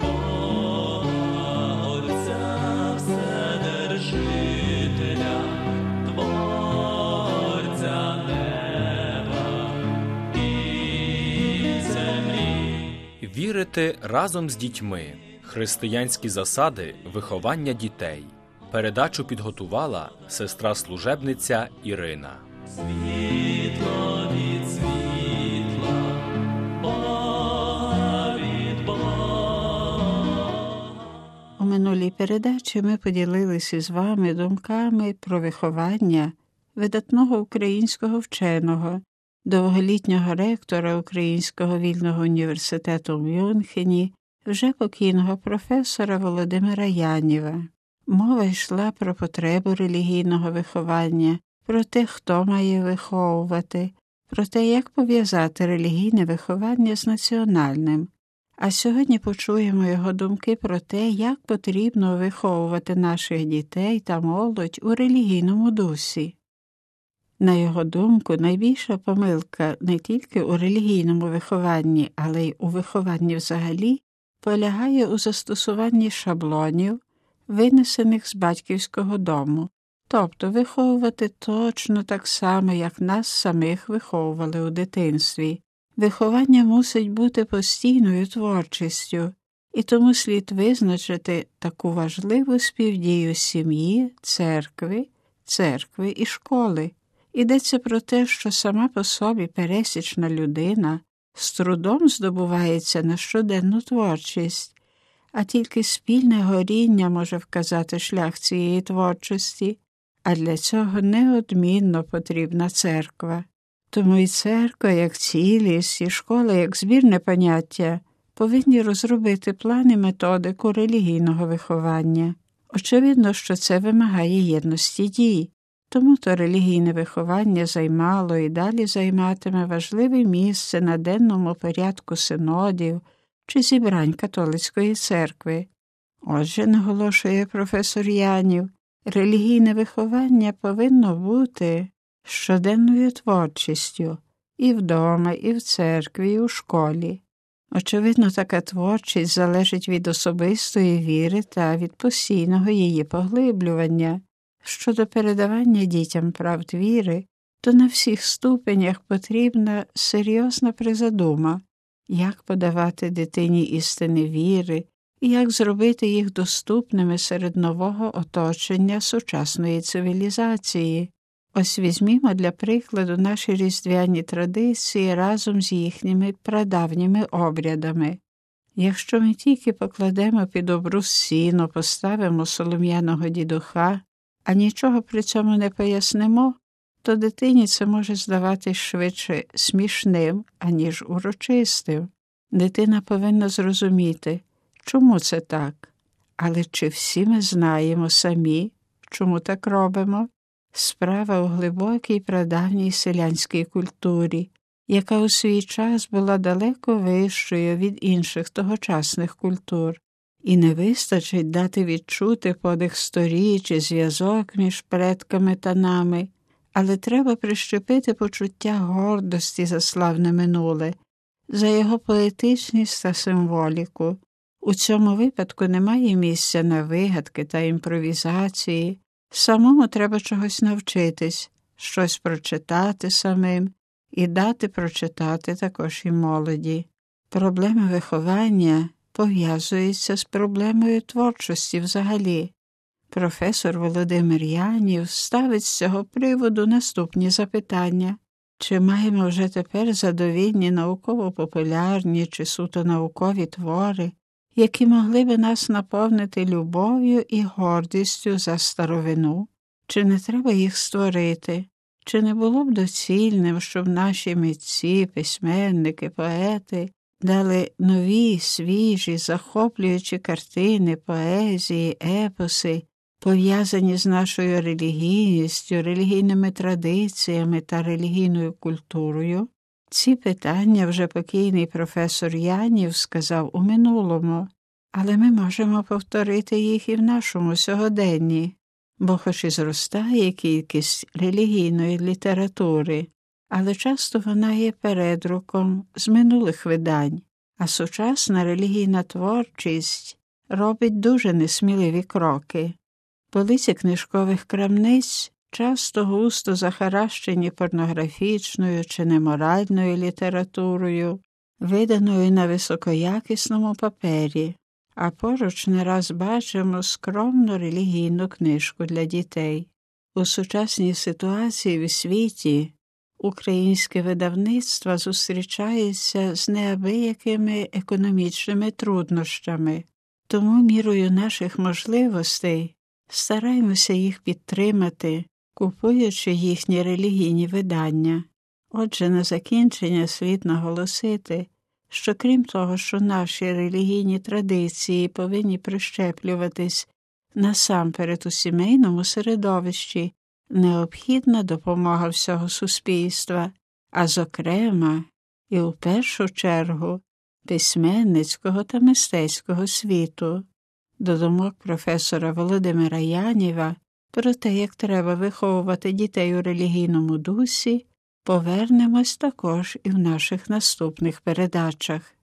[0.00, 1.08] Бога,
[1.88, 4.14] Отця Вседержителя,
[6.06, 9.70] Творця неба
[10.34, 10.38] і
[11.82, 13.28] землі.
[13.36, 15.14] Вірити разом з дітьми.
[15.42, 18.24] Християнські засади виховання дітей.
[18.70, 22.32] Передачу підготувала сестра служебниця Ірина.
[22.68, 24.28] Світло
[32.06, 36.32] минулій передачі ми поділилися з вами думками про виховання
[36.74, 39.00] видатного українського вченого,
[39.44, 44.12] довголітнього ректора Українського вільного університету в Мюнхені,
[44.46, 47.64] вже покійного професора Володимира Яніва.
[48.06, 53.90] Мова йшла про потребу релігійного виховання, про те, хто має виховувати,
[54.30, 58.08] про те, як пов'язати релігійне виховання з національним.
[58.56, 64.94] А сьогодні почуємо його думки про те, як потрібно виховувати наших дітей та молодь у
[64.94, 66.36] релігійному дусі.
[67.38, 74.02] На його думку, найбільша помилка не тільки у релігійному вихованні, але й у вихованні взагалі
[74.40, 77.00] полягає у застосуванні шаблонів,
[77.48, 79.68] винесених з батьківського дому,
[80.08, 85.60] тобто виховувати точно так само, як нас самих виховували у дитинстві.
[85.96, 89.34] Виховання мусить бути постійною творчістю,
[89.74, 95.06] і тому слід визначити таку важливу співдію сім'ї, церкви,
[95.44, 96.90] церкви і школи.
[97.32, 101.00] Йдеться про те, що сама по собі пересічна людина
[101.34, 104.76] з трудом здобувається на щоденну творчість,
[105.32, 109.78] а тільки спільне горіння може вказати шлях цієї творчості,
[110.22, 113.44] а для цього неодмінно потрібна церква.
[113.96, 118.00] Тому і церква, як цілість, і школа, як збірне поняття,
[118.34, 122.34] повинні розробити плани методику релігійного виховання.
[122.74, 125.50] Очевидно, що це вимагає єдності дій,
[125.88, 133.00] тому то релігійне виховання займало і далі займатиме важливе місце на денному порядку синодів
[133.46, 135.66] чи зібрань католицької церкви.
[136.20, 138.70] Отже, наголошує професор Янів,
[139.04, 141.88] релігійне виховання повинно бути
[142.26, 144.18] щоденною творчістю
[144.58, 147.22] і вдома, і в церкві, і у школі.
[147.70, 154.20] Очевидно, така творчість залежить від особистої віри та від постійного її поглиблювання.
[154.64, 157.24] Щодо передавання дітям правд віри,
[157.60, 161.60] то на всіх ступенях потрібна серйозна призадума,
[162.08, 164.84] як подавати дитині істини віри
[165.20, 171.10] і як зробити їх доступними серед нового оточення сучасної цивілізації.
[171.58, 178.18] Ось візьмімо для прикладу наші різдвяні традиції разом з їхніми прадавніми обрядами.
[178.74, 184.00] Якщо ми тільки покладемо під обрус сіно, поставимо солом'яного дідуха,
[184.44, 186.54] а нічого при цьому не пояснимо,
[187.02, 192.08] то дитині це може здаватись швидше смішним, аніж урочистим.
[192.50, 194.40] Дитина повинна зрозуміти,
[194.84, 195.88] чому це так,
[196.36, 198.72] але чи всі ми знаємо самі,
[199.10, 200.28] чому так робимо?
[200.78, 204.50] Справа у глибокій прадавній селянській культурі,
[204.88, 210.00] яка у свій час була далеко вищою від інших тогочасних культур,
[210.42, 216.28] і не вистачить дати відчути подих сторіч і зв'язок між предками та нами,
[216.72, 220.94] але треба прищепити почуття гордості за славне минуле,
[221.48, 224.16] за його поетичність та символіку.
[224.60, 228.98] У цьому випадку немає місця на вигадки та імпровізації.
[229.30, 233.70] Самому треба чогось навчитись, щось прочитати самим
[234.10, 236.86] і дати прочитати також і молоді.
[237.28, 242.52] Проблема виховання пов'язується з проблемою творчості взагалі.
[243.08, 248.16] Професор Володимир Янів ставить з цього приводу наступні запитання
[248.58, 254.12] чи маємо вже тепер задовільні науково-популярні чи суто наукові твори,
[254.56, 259.48] які могли би нас наповнити любов'ю і гордістю за старовину,
[259.86, 261.64] чи не треба їх створити,
[262.06, 270.96] чи не було б доцільним, щоб наші митці, письменники, поети дали нові, свіжі, захоплюючі картини,
[270.96, 272.82] поезії, епоси,
[273.20, 279.48] пов'язані з нашою релігійністю, релігійними традиціями та релігійною культурою?
[279.90, 284.48] Ці питання вже покійний професор Янів сказав у минулому,
[284.92, 288.56] але ми можемо повторити їх і в нашому сьогоденні,
[288.98, 293.06] бо хоч і зростає кількість релігійної літератури,
[293.48, 297.22] але часто вона є передруком з минулих видань,
[297.58, 300.18] а сучасна релігійна творчість
[300.48, 302.74] робить дуже несміливі кроки.
[303.30, 311.20] Полиці книжкових крамниць часто густо захаращені порнографічною чи неморальною літературою,
[311.60, 314.54] виданою на високоякісному папері,
[314.94, 319.68] а поруч не раз бачимо скромну релігійну книжку для дітей.
[320.14, 322.72] У сучасній ситуації в світі
[323.18, 329.84] українське видавництво зустрічається з неабиякими економічними труднощами,
[330.26, 332.74] тому мірою наших можливостей
[333.08, 335.24] стараємося їх підтримати,
[335.58, 338.24] купуючи їхні релігійні видання.
[338.70, 341.46] Отже, на закінчення слід наголосити,
[341.88, 346.88] що крім того, що наші релігійні традиції повинні прищеплюватись
[347.34, 350.12] насамперед у сімейному середовищі,
[350.50, 353.52] необхідна допомога всього суспільства,
[353.90, 355.04] а зокрема
[355.50, 357.00] і у першу чергу
[357.46, 360.44] письменницького та мистецького світу.
[360.98, 363.76] До думок професора Володимира Яніва
[364.16, 367.86] про те, як треба виховувати дітей у релігійному дусі,
[368.22, 372.14] повернемось також і в наших наступних передачах.